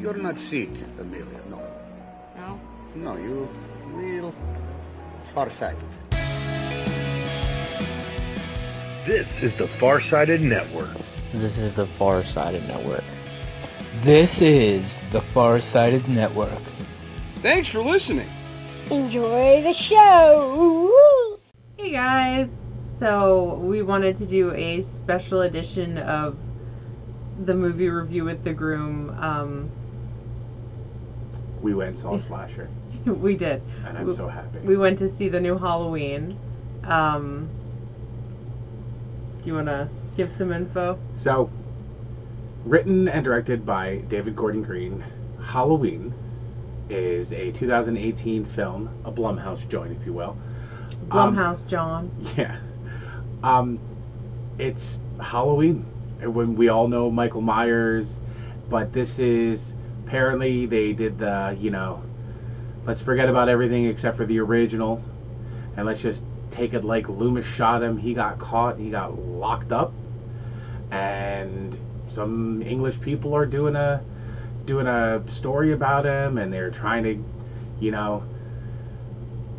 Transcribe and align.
You're 0.00 0.16
not 0.16 0.38
sick, 0.38 0.70
Amelia, 0.98 1.42
no. 1.50 1.62
No? 2.34 2.60
No, 2.94 3.16
you 3.18 3.46
little 3.92 4.34
farsighted. 5.24 5.84
This 9.04 9.28
is 9.42 9.54
the 9.58 9.68
Farsighted 9.78 10.40
Network. 10.40 10.96
This 11.34 11.58
is 11.58 11.74
the 11.74 11.86
Far-Sided 11.86 12.66
Network. 12.66 13.04
This 14.00 14.40
is 14.40 14.96
the 15.12 15.20
Far-Sighted 15.20 16.08
Network. 16.08 16.62
Thanks 17.42 17.68
for 17.68 17.82
listening. 17.82 18.28
Enjoy 18.90 19.62
the 19.62 19.74
show! 19.74 21.38
Hey 21.76 21.90
guys! 21.90 22.48
So, 22.88 23.56
we 23.56 23.82
wanted 23.82 24.16
to 24.16 24.24
do 24.24 24.54
a 24.54 24.80
special 24.80 25.42
edition 25.42 25.98
of 25.98 26.38
the 27.44 27.54
movie 27.54 27.90
review 27.90 28.24
with 28.24 28.44
the 28.44 28.54
groom. 28.54 29.14
Um, 29.20 29.70
We 31.62 31.74
went 31.74 31.90
and 31.90 31.98
saw 31.98 32.18
Slasher, 32.18 32.68
we 33.04 33.36
did. 33.36 33.62
and 33.86 33.98
I'm 33.98 34.06
We- 34.06 34.14
so 34.14 34.28
happy. 34.28 34.58
We 34.60 34.76
went 34.76 34.98
to 35.00 35.08
see 35.08 35.28
the 35.28 35.40
new 35.40 35.58
Halloween. 35.58 36.38
Um, 36.84 37.48
do 39.42 39.46
you 39.46 39.54
want 39.54 39.66
to 39.66 39.88
give 40.16 40.32
some 40.32 40.52
info? 40.52 40.98
So, 41.18 41.50
written 42.64 43.08
and 43.08 43.24
directed 43.24 43.64
by 43.66 43.96
David 44.08 44.36
Gordon 44.36 44.62
Green, 44.62 45.04
Halloween 45.42 46.12
is 46.88 47.32
a 47.32 47.52
2018 47.52 48.44
film, 48.44 48.88
a 49.04 49.12
Blumhouse 49.12 49.66
joint, 49.68 49.96
if 49.98 50.04
you 50.06 50.12
will. 50.12 50.36
Um, 51.10 51.34
Blumhouse 51.36 51.66
John. 51.66 52.10
Yeah. 52.36 52.56
Um, 53.42 53.78
it's 54.58 54.98
Halloween. 55.20 55.84
When 56.22 56.54
we 56.56 56.68
all 56.68 56.88
know 56.88 57.10
Michael 57.10 57.40
Myers, 57.40 58.14
but 58.68 58.92
this 58.92 59.18
is 59.18 59.72
apparently 60.10 60.66
they 60.66 60.92
did 60.92 61.16
the 61.18 61.56
you 61.60 61.70
know, 61.70 62.02
let's 62.84 63.00
forget 63.00 63.28
about 63.28 63.48
everything 63.48 63.84
except 63.84 64.16
for 64.16 64.26
the 64.26 64.40
original, 64.40 65.00
and 65.76 65.86
let's 65.86 66.02
just 66.02 66.24
take 66.50 66.74
it 66.74 66.82
like 66.82 67.08
Loomis 67.08 67.46
shot 67.46 67.80
him. 67.80 67.96
He 67.96 68.12
got 68.12 68.36
caught. 68.36 68.76
He 68.76 68.90
got 68.90 69.16
locked 69.16 69.70
up, 69.70 69.92
and 70.90 71.78
some 72.08 72.60
English 72.60 73.00
people 73.00 73.36
are 73.36 73.46
doing 73.46 73.76
a 73.76 74.02
doing 74.66 74.88
a 74.88 75.22
story 75.28 75.70
about 75.70 76.04
him, 76.04 76.38
and 76.38 76.52
they're 76.52 76.72
trying 76.72 77.04
to, 77.04 77.24
you 77.78 77.92
know, 77.92 78.24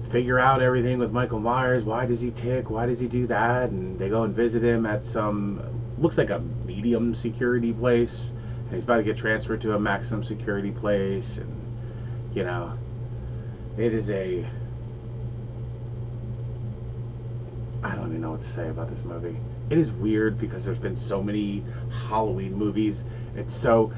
figure 0.09 0.37
out 0.37 0.61
everything 0.61 0.99
with 0.99 1.13
Michael 1.13 1.39
Myers. 1.39 1.85
Why 1.85 2.05
does 2.05 2.19
he 2.19 2.29
tick? 2.31 2.69
Why 2.69 2.85
does 2.85 2.99
he 2.99 3.07
do 3.07 3.25
that? 3.27 3.69
And 3.69 3.97
they 3.97 4.09
go 4.09 4.23
and 4.23 4.35
visit 4.35 4.61
him 4.61 4.85
at 4.85 5.05
some 5.05 5.61
looks 5.97 6.17
like 6.17 6.29
a 6.29 6.39
medium 6.65 7.15
security 7.15 7.71
place, 7.71 8.31
he's 8.71 8.83
about 8.83 8.97
to 8.97 9.03
get 9.03 9.17
transferred 9.17 9.61
to 9.61 9.75
a 9.75 9.79
maximum 9.79 10.23
security 10.23 10.71
place, 10.71 11.37
and 11.37 11.49
you 12.33 12.43
know, 12.43 12.77
it 13.77 13.93
is 13.93 14.09
a. 14.09 14.45
I 17.83 17.95
don't 17.95 18.09
even 18.09 18.21
know 18.21 18.31
what 18.31 18.41
to 18.41 18.49
say 18.49 18.69
about 18.69 18.89
this 18.89 19.03
movie. 19.03 19.37
It 19.69 19.77
is 19.77 19.91
weird 19.91 20.37
because 20.37 20.65
there's 20.65 20.77
been 20.77 20.97
so 20.97 21.23
many 21.23 21.63
Halloween 22.07 22.53
movies. 22.53 23.03
It's 23.35 23.55
so, 23.55 23.91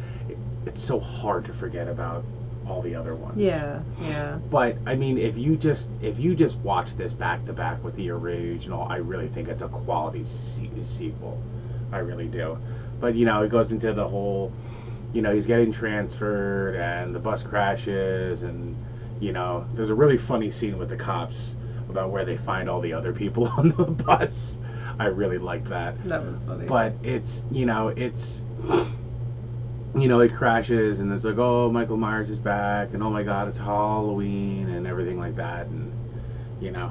it's 0.65 0.81
so 0.81 0.99
hard 0.99 1.45
to 1.45 1.53
forget 1.53 1.87
about 1.87 2.23
all 2.67 2.81
the 2.81 2.95
other 2.95 3.15
ones. 3.15 3.37
Yeah, 3.37 3.81
yeah. 4.01 4.37
But 4.49 4.77
I 4.85 4.95
mean, 4.95 5.17
if 5.17 5.37
you 5.37 5.57
just 5.57 5.89
if 6.01 6.19
you 6.19 6.35
just 6.35 6.55
watch 6.57 6.95
this 6.95 7.11
back 7.11 7.45
to 7.45 7.53
back 7.53 7.83
with 7.83 7.95
the 7.95 8.09
original, 8.11 8.83
I 8.83 8.97
really 8.97 9.27
think 9.27 9.47
it's 9.49 9.63
a 9.63 9.67
quality 9.67 10.23
se- 10.23 10.69
sequel. 10.83 11.41
I 11.91 11.97
really 11.97 12.27
do. 12.27 12.57
But 13.03 13.15
you 13.15 13.25
know, 13.25 13.41
it 13.41 13.49
goes 13.49 13.69
into 13.73 13.91
the 13.91 14.07
whole, 14.07 14.49
you 15.11 15.19
know, 15.21 15.33
he's 15.33 15.45
getting 15.45 15.73
transferred 15.73 16.73
and 16.73 17.13
the 17.13 17.19
bus 17.19 17.43
crashes 17.43 18.43
and 18.43 18.73
you 19.19 19.33
know, 19.33 19.65
there's 19.73 19.89
a 19.89 19.93
really 19.93 20.15
funny 20.15 20.49
scene 20.49 20.77
with 20.77 20.87
the 20.87 20.95
cops 20.95 21.53
about 21.89 22.11
where 22.11 22.23
they 22.23 22.37
find 22.37 22.69
all 22.69 22.79
the 22.79 22.93
other 22.93 23.11
people 23.11 23.45
on 23.57 23.73
the 23.75 23.83
bus. 23.83 24.57
I 24.97 25.07
really 25.07 25.37
like 25.37 25.67
that 25.67 26.01
That 26.07 26.23
was 26.25 26.43
funny. 26.43 26.65
but 26.65 26.93
it's 27.03 27.43
you 27.51 27.65
know 27.65 27.89
it's 27.89 28.41
you 29.97 30.07
know 30.07 30.21
it 30.21 30.31
crashes 30.33 30.99
and 31.01 31.11
it's 31.11 31.25
like 31.25 31.37
oh 31.37 31.69
michael 31.69 31.97
myers 31.97 32.29
is 32.29 32.39
back 32.39 32.93
and 32.93 33.03
oh 33.03 33.09
my 33.09 33.21
god 33.23 33.47
it's 33.49 33.57
halloween 33.57 34.69
and 34.69 34.87
everything 34.87 35.17
like 35.17 35.35
that 35.35 35.65
and 35.65 35.91
you 36.61 36.71
know 36.71 36.89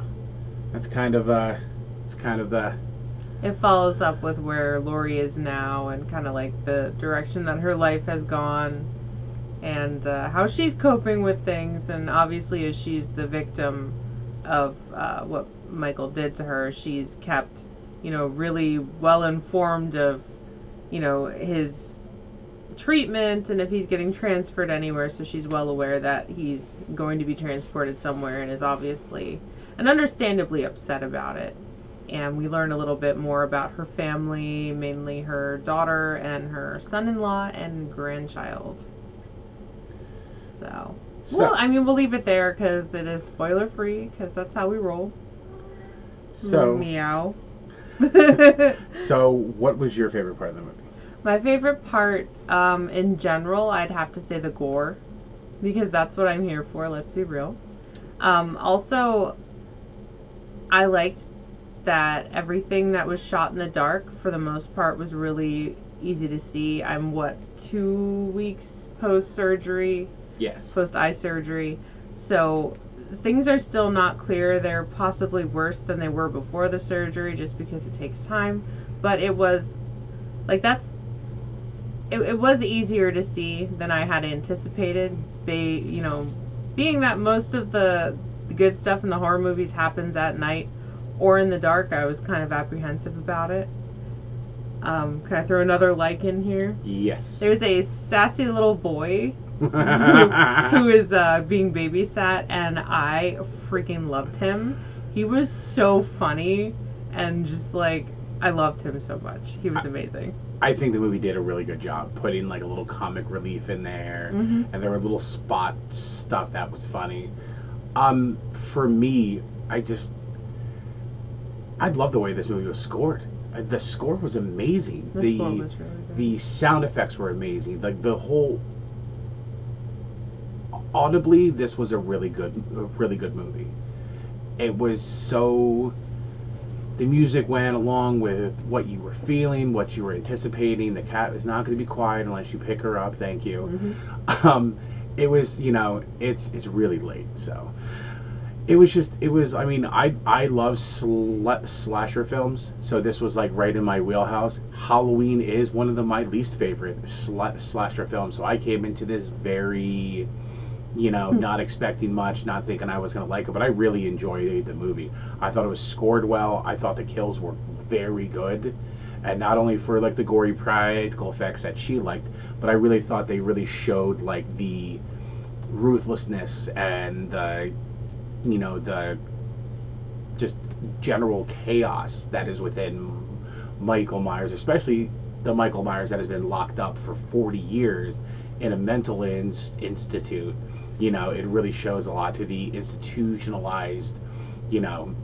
that's 0.73 0.87
kind 0.87 1.15
of 1.15 1.31
uh 1.31 1.55
it's 2.05 2.15
kind 2.15 2.41
of 2.41 2.51
the 2.51 2.73
it 3.43 3.55
follows 3.55 4.01
up 4.01 4.23
with 4.23 4.39
where 4.39 4.79
Laurie 4.79 5.19
is 5.19 5.37
now 5.37 5.89
and 5.89 6.09
kind 6.09 6.27
of 6.29 6.35
like 6.35 6.65
the 6.65 6.95
direction 6.99 7.45
that 7.47 7.59
her 7.59 7.75
life 7.75 8.07
has 8.07 8.23
gone 8.23 8.85
and 9.63 10.07
uh, 10.07 10.29
how 10.29 10.47
she's 10.47 10.75
coping 10.75 11.23
with 11.23 11.45
things. 11.45 11.89
And 11.89 12.09
obviously, 12.09 12.67
as 12.67 12.77
she's 12.77 13.09
the 13.11 13.27
victim 13.27 13.93
of 14.45 14.77
uh, 14.95 15.25
what 15.25 15.47
Michael 15.71 16.09
did 16.11 16.37
to 16.37 16.45
her, 16.45 16.71
she's 16.71 17.17
kept, 17.21 17.63
you 18.03 18.13
know, 18.13 18.27
really 18.27 18.79
well 18.79 19.25
informed 19.25 19.97
of, 19.97 20.23
you 20.91 21.01
know, 21.01 21.27
his 21.27 21.99
treatment 22.77 23.51
and 23.51 23.61
if 23.61 23.71
he's 23.71 23.87
getting 23.87 24.13
transferred 24.13 24.71
anywhere. 24.71 25.11
So 25.11 25.25
she's 25.25 25.49
well 25.49 25.69
aware 25.69 25.99
that 25.99 26.29
he's 26.29 26.77
going 26.95 27.19
to 27.19 27.25
be 27.25 27.35
transported 27.35 27.99
somewhere 27.99 28.43
and 28.43 28.53
is 28.53 28.63
obviously 28.63 29.41
and 29.79 29.89
understandably 29.89 30.65
upset 30.65 31.03
about 31.03 31.37
it 31.37 31.57
and 32.09 32.37
we 32.37 32.49
learn 32.49 32.73
a 32.73 32.77
little 32.77 32.97
bit 32.97 33.17
more 33.17 33.43
about 33.43 33.73
her 33.73 33.87
family, 33.87 34.73
mainly 34.73 35.21
her 35.23 35.59
daughter 35.59 36.17
and 36.17 36.51
her 36.51 36.79
son-in-law 36.81 37.51
and 37.55 37.91
grandchild. 37.93 38.85
So, 40.59 40.95
So- 41.27 41.39
well, 41.39 41.55
I 41.57 41.67
mean, 41.67 41.85
we'll 41.85 41.95
leave 41.95 42.15
it 42.15 42.25
there 42.25 42.53
because 42.53 42.95
it 42.95 43.07
is 43.07 43.25
spoiler-free 43.25 44.09
because 44.09 44.35
that's 44.35 44.55
how 44.55 44.69
we 44.69 44.79
roll. 44.79 45.13
so 46.35 46.77
meow. 46.77 47.35
so 48.93 49.31
what 49.31 49.79
was 49.79 49.97
your 49.97 50.11
favorite 50.11 50.37
part 50.37 50.51
of 50.51 50.57
the 50.57 50.63
movie 50.63 50.75
My 51.23 51.39
favorite 51.39 51.85
part, 51.85 52.29
um, 52.49 52.89
in 52.91 53.17
general, 53.19 53.71
I'd 53.71 53.91
have 53.91 54.13
to 54.15 54.21
say 54.21 54.39
the 54.41 54.51
gore, 54.51 54.97
because 55.63 55.91
that's 55.91 56.17
what 56.17 56.27
I'm 56.27 56.43
here 56.43 56.65
for. 56.65 56.89
Let's 56.89 57.11
be 57.11 57.23
real. 57.23 57.57
Um, 58.21 58.57
also, 58.57 59.37
I 60.71 60.87
liked 60.87 61.25
that 61.85 62.31
everything 62.33 62.93
that 62.93 63.07
was 63.07 63.25
shot 63.25 63.53
in 63.53 63.59
the 63.59 63.67
dark, 63.67 64.13
for 64.21 64.31
the 64.31 64.39
most 64.39 64.75
part, 64.75 64.99
was 64.99 65.15
really 65.15 65.77
easy 66.01 66.29
to 66.29 66.39
see. 66.39 66.83
I'm 66.83 67.13
what 67.13 67.37
two 67.59 68.25
weeks 68.35 68.89
post 69.01 69.35
surgery, 69.35 70.09
yes 70.39 70.71
post 70.73 70.97
eye 70.97 71.13
surgery, 71.13 71.79
so 72.15 72.77
things 73.23 73.49
are 73.49 73.59
still 73.59 73.91
not 73.91 74.19
clear. 74.19 74.61
They're 74.61 74.85
possibly 74.85 75.45
worse 75.45 75.81
than 75.81 75.99
they 75.99 76.09
were 76.09 76.29
before 76.29 76.69
the 76.69 76.79
surgery, 76.79 77.35
just 77.35 77.59
because 77.59 77.87
it 77.87 77.95
takes 77.95 78.23
time. 78.23 78.63
But 79.01 79.21
it 79.21 79.37
was 79.37 79.79
like 80.47 80.63
that's 80.63 80.89
it, 82.11 82.21
it 82.21 82.39
was 82.39 82.63
easier 82.63 83.11
to 83.11 83.23
see 83.23 83.65
than 83.65 83.91
I 83.91 84.05
had 84.05 84.25
anticipated. 84.25 85.17
They, 85.47 85.73
you 85.73 86.03
know, 86.03 86.33
being 86.77 87.01
that 87.01 87.19
most 87.19 87.55
of 87.55 87.73
the, 87.73 88.17
the 88.49 88.55
good 88.55 88.77
stuff 88.77 89.03
in 89.03 89.11
the 89.11 89.19
horror 89.19 89.39
movies 89.39 89.73
happens 89.73 90.17
at 90.17 90.39
night 90.39 90.69
or 91.23 91.39
in 91.39 91.49
the 91.51 91.59
dark, 91.59 91.93
I 91.93 92.05
was 92.05 92.19
kind 92.19 92.43
of 92.43 92.51
apprehensive 92.51 93.17
about 93.17 93.53
it. 93.53 93.69
Um, 94.83 95.23
can 95.23 95.37
I 95.37 95.45
throw 95.45 95.63
another 95.63 95.95
like 95.95 96.25
in 96.25 96.43
here? 96.43 96.77
yes 96.83 97.39
There's 97.39 97.63
a 97.63 97.81
sassy 97.83 98.49
little 98.49 98.75
boy 98.75 99.33
who, 99.61 99.69
who 99.69 100.89
is 100.89 101.13
uh, 101.13 101.45
being 101.47 101.73
babysat, 101.73 102.47
and 102.49 102.81
I 102.81 103.39
freaking 103.71 104.09
loved 104.09 104.35
him. 104.35 104.77
He 105.15 105.25
was 105.25 105.49
so 105.49 106.03
funny 106.03 106.75
and 107.13 107.47
just 107.47 107.73
like 107.73 108.07
I 108.41 108.51
loved 108.51 108.83
him 108.83 108.99
so 108.99 109.21
much. 109.21 109.57
He 109.63 109.71
was 109.71 109.85
amazing. 109.85 110.35
I 110.61 110.75
think 110.75 110.93
the 110.93 110.99
movie 110.99 111.21
did 111.21 111.37
a 111.37 111.41
really 111.41 111.63
good 111.65 111.79
job 111.81 112.13
putting 112.17 112.49
like 112.49 112.63
a 112.63 112.67
little 112.67 112.85
comic 112.85 113.31
relief 113.31 113.71
in 113.71 113.85
there, 113.85 114.31
Mhm. 114.35 114.67
and 114.73 114.83
there 114.83 114.91
were 114.91 114.99
little 114.99 115.21
spot 115.21 115.77
stuff 115.91 116.51
that 116.53 116.73
was 116.73 116.85
funny. 116.85 117.31
Um, 117.95 118.39
for 118.73 118.89
me, 118.89 119.41
I 119.71 119.81
just 119.81 120.11
I 121.83 121.89
love 121.89 122.13
the 122.13 122.21
way 122.21 122.33
this 122.33 122.49
movie 122.49 122.67
was 122.69 122.79
scored. 122.79 123.23
Uh, 123.55 123.63
The 123.69 123.79
score 123.79 124.15
was 124.15 124.37
amazing. 124.37 125.11
The 125.15 125.35
score 125.35 125.51
was 125.51 125.75
really 125.77 125.91
good. 126.09 126.17
the 126.17 126.39
sound 126.39 126.85
effects 126.85 127.19
were 127.19 127.31
amazing. 127.31 127.81
Like 127.81 128.01
the 128.03 128.17
whole 128.17 128.61
audibly, 130.95 131.51
this 131.51 131.77
was 131.77 131.93
a 131.93 131.99
really 131.99 132.29
good, 132.29 132.53
a 132.77 132.85
really 132.85 133.17
good 133.17 133.35
movie. 133.35 133.67
It 134.59 134.77
was 134.77 135.01
so. 135.03 135.93
The 136.99 137.07
music 137.07 137.49
went 137.49 137.75
along 137.75 138.21
with 138.21 138.53
what 138.67 138.87
you 138.87 139.01
were 139.01 139.15
feeling, 139.15 139.73
what 139.73 139.97
you 139.97 140.05
were 140.05 140.13
anticipating. 140.13 140.95
The 140.95 141.03
cat 141.03 141.33
is 141.33 141.45
not 141.45 141.65
going 141.65 141.77
to 141.77 141.83
be 141.83 141.89
quiet 141.89 142.27
unless 142.27 142.53
you 142.53 142.59
pick 142.59 142.81
her 142.83 142.97
up. 142.99 143.17
Thank 143.17 143.45
you. 143.45 143.69
Mhm. 144.29 144.45
Um, 144.45 144.77
it 145.17 145.27
was, 145.29 145.59
you 145.59 145.73
know, 145.73 146.03
it's 146.21 146.49
it's 146.53 146.67
really 146.67 146.99
late, 146.99 147.27
so 147.35 147.71
it 148.69 148.77
was 148.77 148.93
just 148.93 149.17
it 149.21 149.29
was 149.29 149.55
i 149.55 149.65
mean 149.65 149.85
i 149.87 150.13
i 150.25 150.47
love 150.47 150.77
sla- 150.77 151.67
slasher 151.69 152.23
films 152.23 152.71
so 152.81 153.01
this 153.01 153.21
was 153.21 153.35
like 153.35 153.51
right 153.53 153.75
in 153.75 153.83
my 153.83 154.01
wheelhouse. 154.01 154.61
Halloween 154.71 155.41
is 155.41 155.71
one 155.71 155.89
of 155.89 155.97
the 155.97 156.03
my 156.03 156.23
least 156.23 156.55
favorite 156.55 157.01
sla- 157.03 157.61
slasher 157.61 158.05
films 158.05 158.37
so 158.37 158.45
i 158.45 158.57
came 158.57 158.85
into 158.85 159.05
this 159.05 159.27
very 159.27 160.29
you 160.95 161.11
know 161.11 161.31
hmm. 161.31 161.41
not 161.41 161.59
expecting 161.59 162.13
much 162.13 162.45
not 162.47 162.65
thinking 162.65 162.89
i 162.89 162.99
was 162.99 163.13
going 163.13 163.27
to 163.27 163.31
like 163.31 163.49
it 163.49 163.53
but 163.53 163.63
i 163.63 163.67
really 163.67 164.07
enjoyed 164.07 164.65
the 164.65 164.75
movie. 164.75 165.11
I 165.41 165.51
thought 165.51 165.65
it 165.65 165.69
was 165.69 165.81
scored 165.81 166.25
well. 166.25 166.63
I 166.65 166.77
thought 166.77 166.95
the 166.95 167.03
kills 167.03 167.41
were 167.41 167.55
very 167.89 168.27
good 168.27 168.73
and 169.25 169.39
not 169.41 169.57
only 169.57 169.77
for 169.77 169.99
like 169.99 170.15
the 170.15 170.23
gory 170.23 170.53
practical 170.53 171.31
effects 171.31 171.63
that 171.63 171.77
she 171.77 171.99
liked 171.99 172.27
but 172.61 172.69
i 172.71 172.73
really 172.73 173.01
thought 173.01 173.27
they 173.27 173.41
really 173.41 173.65
showed 173.65 174.21
like 174.21 174.45
the 174.57 174.99
ruthlessness 175.71 176.69
and 176.69 177.31
the 177.31 177.73
you 178.45 178.59
know 178.59 178.79
the 178.79 179.19
just 180.37 180.57
general 181.01 181.45
chaos 181.45 182.25
that 182.31 182.49
is 182.49 182.61
within 182.61 183.23
Michael 183.81 184.21
Myers, 184.21 184.53
especially 184.53 185.11
the 185.43 185.55
Michael 185.55 185.83
Myers 185.83 186.11
that 186.11 186.19
has 186.19 186.29
been 186.29 186.49
locked 186.49 186.79
up 186.79 186.97
for 186.99 187.15
40 187.15 187.59
years 187.59 188.21
in 188.61 188.73
a 188.73 188.77
mental 188.77 189.23
inst- 189.23 189.81
institute. 189.81 190.55
You 190.99 191.11
know, 191.11 191.31
it 191.31 191.45
really 191.45 191.73
shows 191.73 192.07
a 192.07 192.13
lot 192.13 192.35
to 192.37 192.45
the 192.45 192.69
institutionalized, 192.75 194.17
you 194.71 194.81
know, 194.81 195.15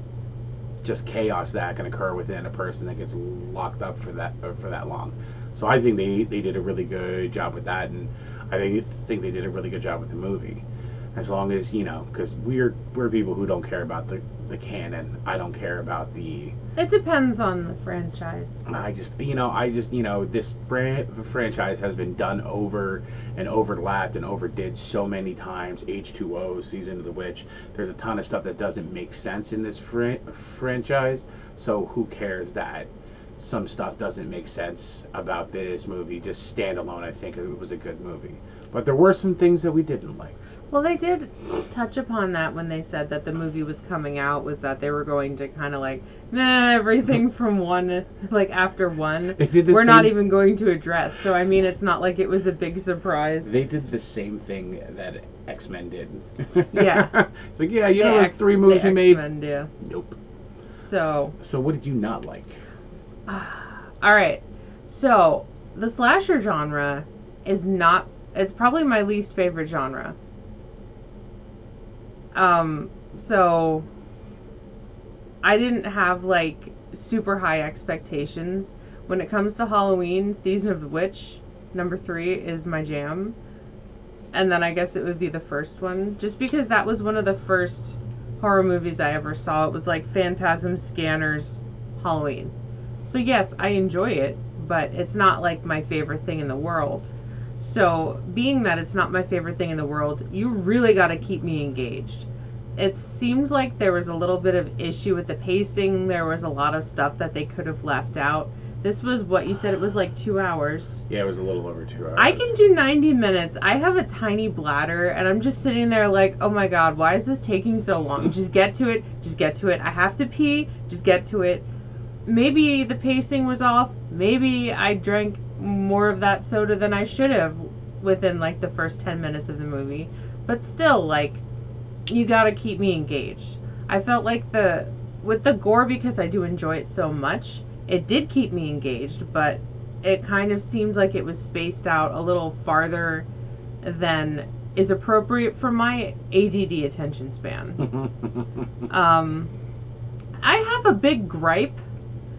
just 0.82 1.06
chaos 1.06 1.52
that 1.52 1.76
can 1.76 1.86
occur 1.86 2.14
within 2.14 2.46
a 2.46 2.50
person 2.50 2.86
that 2.86 2.98
gets 2.98 3.14
locked 3.14 3.82
up 3.82 3.98
for 3.98 4.12
that 4.12 4.32
for 4.60 4.70
that 4.70 4.88
long. 4.88 5.12
So 5.54 5.66
I 5.66 5.80
think 5.80 5.96
they, 5.96 6.22
they 6.24 6.40
did 6.40 6.56
a 6.56 6.60
really 6.60 6.84
good 6.84 7.32
job 7.32 7.54
with 7.54 7.64
that, 7.64 7.90
and 7.90 8.08
I 8.50 8.58
think 8.58 8.84
think 9.06 9.22
they 9.22 9.30
did 9.30 9.44
a 9.44 9.50
really 9.50 9.70
good 9.70 9.82
job 9.82 10.00
with 10.00 10.10
the 10.10 10.16
movie 10.16 10.64
as 11.18 11.28
long 11.28 11.50
as 11.52 11.74
you 11.74 11.84
know 11.84 12.06
because 12.12 12.34
we're 12.36 12.74
we're 12.94 13.08
people 13.10 13.34
who 13.34 13.46
don't 13.46 13.62
care 13.62 13.82
about 13.82 14.08
the 14.08 14.20
the 14.48 14.56
canon. 14.56 15.14
I 15.26 15.36
don't 15.36 15.52
care 15.52 15.80
about 15.80 16.14
the 16.14 16.52
It 16.78 16.88
depends 16.88 17.38
on 17.38 17.68
the 17.68 17.74
franchise. 17.84 18.64
i 18.68 18.92
just 18.92 19.18
you 19.20 19.34
know 19.34 19.50
i 19.50 19.68
just 19.70 19.92
you 19.92 20.02
know 20.02 20.24
this 20.24 20.56
fran- 20.68 21.06
franchise 21.24 21.78
has 21.80 21.94
been 21.94 22.14
done 22.14 22.40
over 22.42 23.02
and 23.36 23.46
overlapped 23.46 24.16
and 24.16 24.24
overdid 24.24 24.76
so 24.78 25.06
many 25.06 25.34
times. 25.34 25.82
H2o 25.84 26.64
season 26.64 26.98
of 26.98 27.04
the 27.04 27.12
witch. 27.12 27.44
There's 27.74 27.90
a 27.90 27.94
ton 27.94 28.18
of 28.18 28.24
stuff 28.24 28.44
that 28.44 28.56
doesn't 28.56 28.90
make 28.92 29.12
sense 29.12 29.52
in 29.52 29.62
this 29.62 29.76
fran- 29.76 30.24
franchise. 30.58 31.26
So 31.56 31.86
who 31.86 32.06
cares 32.06 32.52
that 32.52 32.86
some 33.36 33.68
stuff 33.68 33.98
doesn't 33.98 34.28
make 34.30 34.48
sense 34.48 35.06
about 35.14 35.52
this 35.52 35.86
movie 35.86 36.18
just 36.18 36.56
standalone 36.56 37.04
i 37.04 37.12
think 37.12 37.36
it 37.36 37.58
was 37.60 37.70
a 37.70 37.76
good 37.76 38.00
movie. 38.00 38.34
But 38.72 38.84
there 38.84 38.96
were 38.96 39.12
some 39.12 39.34
things 39.34 39.62
that 39.62 39.72
we 39.72 39.82
didn't 39.82 40.16
like 40.18 40.34
Well, 40.70 40.82
they 40.82 40.96
did 40.96 41.30
touch 41.70 41.96
upon 41.96 42.32
that 42.32 42.54
when 42.54 42.68
they 42.68 42.82
said 42.82 43.08
that 43.10 43.24
the 43.24 43.32
movie 43.32 43.62
was 43.62 43.80
coming 43.80 44.18
out, 44.18 44.44
was 44.44 44.60
that 44.60 44.80
they 44.80 44.90
were 44.90 45.04
going 45.04 45.36
to 45.36 45.48
kind 45.48 45.74
of 45.74 45.80
like, 45.80 46.02
nah, 46.30 46.70
everything 46.70 47.30
from 47.38 47.58
one, 47.58 48.04
like 48.30 48.50
after 48.50 48.88
one, 48.90 49.34
They 49.38 49.46
did 49.46 49.66
the 49.66 49.72
we're 49.72 49.84
not 49.84 50.04
even 50.04 50.28
going 50.28 50.56
to 50.58 50.70
address. 50.70 51.18
So, 51.20 51.32
I 51.32 51.44
mean, 51.44 51.64
it's 51.64 51.80
not 51.80 52.00
like 52.02 52.18
it 52.18 52.28
was 52.28 52.46
a 52.46 52.52
big 52.52 52.78
surprise. 52.78 53.50
They 53.50 53.64
did 53.64 53.90
the 53.90 53.98
same 53.98 54.38
thing 54.38 54.82
that 54.90 55.24
X 55.46 55.68
Men 55.70 55.88
did. 55.88 56.08
Yeah. 56.72 57.26
Like, 57.58 57.70
yeah, 57.70 57.88
you 57.88 58.04
know 58.04 58.12
The 58.12 58.16
those 58.18 58.26
X- 58.30 58.38
three 58.38 58.56
movies 58.56 58.84
you 58.84 58.92
made? 58.92 59.16
X-Men 59.18 59.40
do. 59.40 59.68
Nope. 59.90 60.14
So, 60.76 61.32
So 61.42 61.58
what 61.60 61.74
did 61.74 61.84
you 61.86 61.94
not 61.94 62.24
like? 62.24 62.44
all 63.28 64.14
right. 64.14 64.42
So, 64.86 65.46
the 65.74 65.90
slasher 65.90 66.40
genre 66.40 67.04
is 67.44 67.66
not, 67.66 68.06
it's 68.34 68.52
probably 68.52 68.84
my 68.84 69.02
least 69.02 69.34
favorite 69.34 69.66
genre. 69.66 70.14
Um, 72.34 72.90
so 73.16 73.84
I 75.42 75.56
didn't 75.56 75.84
have 75.84 76.24
like 76.24 76.72
super 76.92 77.38
high 77.38 77.62
expectations. 77.62 78.76
When 79.06 79.20
it 79.20 79.30
comes 79.30 79.56
to 79.56 79.66
Halloween, 79.66 80.34
Season 80.34 80.70
of 80.70 80.80
the 80.80 80.88
Witch, 80.88 81.40
number 81.74 81.96
three 81.96 82.34
is 82.34 82.66
my 82.66 82.84
jam. 82.84 83.34
And 84.32 84.52
then 84.52 84.62
I 84.62 84.72
guess 84.72 84.96
it 84.96 85.04
would 85.04 85.18
be 85.18 85.28
the 85.28 85.40
first 85.40 85.80
one, 85.80 86.16
just 86.18 86.38
because 86.38 86.68
that 86.68 86.84
was 86.84 87.02
one 87.02 87.16
of 87.16 87.24
the 87.24 87.34
first 87.34 87.96
horror 88.40 88.62
movies 88.62 89.00
I 89.00 89.12
ever 89.12 89.34
saw. 89.34 89.66
It 89.66 89.72
was 89.72 89.86
like 89.86 90.06
Phantasm 90.12 90.76
Scanners 90.76 91.62
Halloween. 92.02 92.50
So 93.04 93.18
yes, 93.18 93.54
I 93.58 93.68
enjoy 93.68 94.10
it, 94.10 94.36
but 94.68 94.92
it's 94.92 95.14
not 95.14 95.40
like 95.40 95.64
my 95.64 95.82
favorite 95.82 96.24
thing 96.24 96.40
in 96.40 96.48
the 96.48 96.56
world. 96.56 97.10
So, 97.68 98.18
being 98.32 98.62
that 98.62 98.78
it's 98.78 98.94
not 98.94 99.12
my 99.12 99.22
favorite 99.22 99.58
thing 99.58 99.68
in 99.68 99.76
the 99.76 99.84
world, 99.84 100.26
you 100.32 100.48
really 100.48 100.94
got 100.94 101.08
to 101.08 101.18
keep 101.18 101.42
me 101.42 101.62
engaged. 101.62 102.24
It 102.78 102.96
seemed 102.96 103.50
like 103.50 103.76
there 103.76 103.92
was 103.92 104.08
a 104.08 104.14
little 104.14 104.38
bit 104.38 104.54
of 104.54 104.80
issue 104.80 105.14
with 105.14 105.26
the 105.26 105.34
pacing. 105.34 106.08
There 106.08 106.24
was 106.24 106.44
a 106.44 106.48
lot 106.48 106.74
of 106.74 106.82
stuff 106.82 107.18
that 107.18 107.34
they 107.34 107.44
could 107.44 107.66
have 107.66 107.84
left 107.84 108.16
out. 108.16 108.48
This 108.82 109.02
was 109.02 109.22
what 109.22 109.46
you 109.46 109.54
said 109.54 109.74
it 109.74 109.80
was 109.80 109.94
like 109.94 110.16
2 110.16 110.40
hours. 110.40 111.04
Yeah, 111.10 111.20
it 111.20 111.26
was 111.26 111.40
a 111.40 111.42
little 111.42 111.66
over 111.66 111.84
two 111.84 112.06
hours. 112.06 112.14
I 112.16 112.32
can 112.32 112.54
do 112.54 112.70
90 112.70 113.12
minutes. 113.12 113.58
I 113.60 113.76
have 113.76 113.96
a 113.96 114.04
tiny 114.04 114.48
bladder 114.48 115.08
and 115.08 115.28
I'm 115.28 115.42
just 115.42 115.62
sitting 115.62 115.90
there 115.90 116.08
like, 116.08 116.36
"Oh 116.40 116.48
my 116.48 116.68
god, 116.68 116.96
why 116.96 117.16
is 117.16 117.26
this 117.26 117.42
taking 117.42 117.78
so 117.78 118.00
long? 118.00 118.30
Just 118.38 118.50
get 118.50 118.74
to 118.76 118.88
it. 118.88 119.04
Just 119.20 119.36
get 119.36 119.54
to 119.56 119.68
it. 119.68 119.82
I 119.82 119.90
have 119.90 120.16
to 120.16 120.26
pee. 120.26 120.70
Just 120.88 121.04
get 121.04 121.26
to 121.26 121.42
it." 121.42 121.62
Maybe 122.24 122.84
the 122.84 122.94
pacing 122.94 123.44
was 123.46 123.60
off. 123.60 123.90
Maybe 124.10 124.72
I 124.72 124.94
drank 124.94 125.36
more 125.58 126.08
of 126.08 126.20
that 126.20 126.44
soda 126.44 126.76
than 126.76 126.92
I 126.92 127.04
should 127.04 127.30
have 127.30 127.56
within 128.02 128.38
like 128.38 128.60
the 128.60 128.68
first 128.68 129.00
10 129.00 129.20
minutes 129.20 129.48
of 129.48 129.58
the 129.58 129.64
movie. 129.64 130.08
But 130.46 130.62
still 130.62 131.04
like 131.04 131.34
you 132.10 132.24
got 132.24 132.44
to 132.44 132.52
keep 132.52 132.78
me 132.78 132.94
engaged. 132.94 133.58
I 133.88 134.00
felt 134.00 134.24
like 134.24 134.50
the 134.52 134.86
with 135.22 135.42
the 135.42 135.52
gore 135.52 135.84
because 135.84 136.18
I 136.18 136.26
do 136.26 136.44
enjoy 136.44 136.76
it 136.76 136.88
so 136.88 137.12
much, 137.12 137.62
it 137.86 138.06
did 138.06 138.28
keep 138.28 138.52
me 138.52 138.68
engaged, 138.68 139.32
but 139.32 139.60
it 140.02 140.22
kind 140.22 140.52
of 140.52 140.62
seemed 140.62 140.96
like 140.96 141.14
it 141.14 141.24
was 141.24 141.40
spaced 141.40 141.86
out 141.86 142.12
a 142.12 142.20
little 142.20 142.56
farther 142.64 143.24
than 143.82 144.48
is 144.76 144.90
appropriate 144.90 145.56
for 145.56 145.72
my 145.72 146.14
ADD 146.32 146.72
attention 146.84 147.30
span. 147.30 147.74
um, 148.90 149.48
I 150.42 150.54
have 150.54 150.94
a 150.94 150.96
big 150.96 151.28
gripe. 151.28 151.78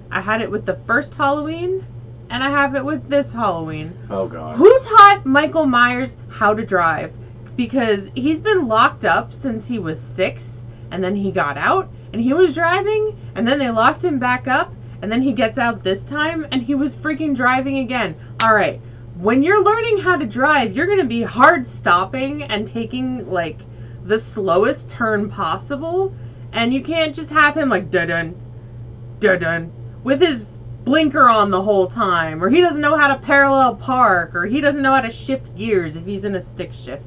I 0.10 0.22
had 0.22 0.42
it 0.42 0.50
with 0.50 0.66
the 0.66 0.76
first 0.76 1.16
Halloween, 1.16 1.86
and 2.30 2.44
I 2.44 2.50
have 2.50 2.76
it 2.76 2.86
with 2.86 3.10
this 3.10 3.32
Halloween. 3.32 3.98
oh 4.10 4.28
god. 4.28 4.56
Who 4.56 4.80
taught 4.80 5.26
Michael 5.26 5.66
Myers 5.66 6.16
how 6.30 6.54
to 6.54 6.66
drive? 6.66 7.12
Because 7.56 8.12
he's 8.16 8.40
been 8.40 8.68
locked 8.68 9.04
up 9.04 9.34
since 9.34 9.68
he 9.68 9.80
was 9.80 10.00
six, 10.00 10.66
and 10.92 11.04
then 11.04 11.16
he 11.16 11.32
got 11.32 11.58
out, 11.58 11.90
and 12.14 12.22
he 12.22 12.34
was 12.34 12.54
driving, 12.54 13.18
and 13.36 13.48
then 13.48 13.60
they 13.60 13.70
locked 13.70 14.04
him 14.04 14.20
back 14.20 14.48
up, 14.48 14.74
and 15.02 15.12
then 15.12 15.22
he 15.22 15.32
gets 15.34 15.58
out 15.58 15.84
this 15.84 16.04
time, 16.04 16.48
and 16.52 16.62
he 16.62 16.76
was 16.76 16.96
freaking 16.96 17.36
driving 17.36 17.80
again. 17.80 18.16
Alright, 18.44 18.82
when 19.18 19.44
you're 19.44 19.64
learning 19.64 19.98
how 19.98 20.16
to 20.16 20.26
drive, 20.26 20.76
you're 20.76 20.88
gonna 20.88 21.04
be 21.04 21.24
hard 21.24 21.66
stopping 21.66 22.44
and 22.44 22.68
taking, 22.68 23.30
like, 23.30 23.60
the 24.06 24.20
slowest 24.20 24.90
turn 24.90 25.30
possible, 25.30 26.14
and 26.54 26.74
you 26.74 26.82
can't 26.82 27.14
just 27.14 27.30
have 27.30 27.56
him, 27.56 27.70
like, 27.70 27.92
dun 27.92 28.08
dun, 28.08 28.36
dun 29.20 29.40
dun, 29.40 29.72
with 30.04 30.22
his 30.22 30.46
blinker 30.90 31.30
on 31.30 31.52
the 31.52 31.62
whole 31.62 31.86
time, 31.88 32.44
or 32.44 32.50
he 32.50 32.62
doesn't 32.62 32.82
know 32.82 32.98
how 32.98 33.08
to 33.14 33.22
parallel 33.22 33.76
park, 33.76 34.34
or 34.36 34.48
he 34.48 34.60
doesn't 34.60 34.82
know 34.82 34.92
how 34.92 35.02
to 35.02 35.12
shift 35.12 35.56
gears 35.56 35.96
if 35.96 36.04
he's 36.04 36.24
in 36.24 36.34
a 36.34 36.42
stick 36.42 36.74
shift. 36.74 37.04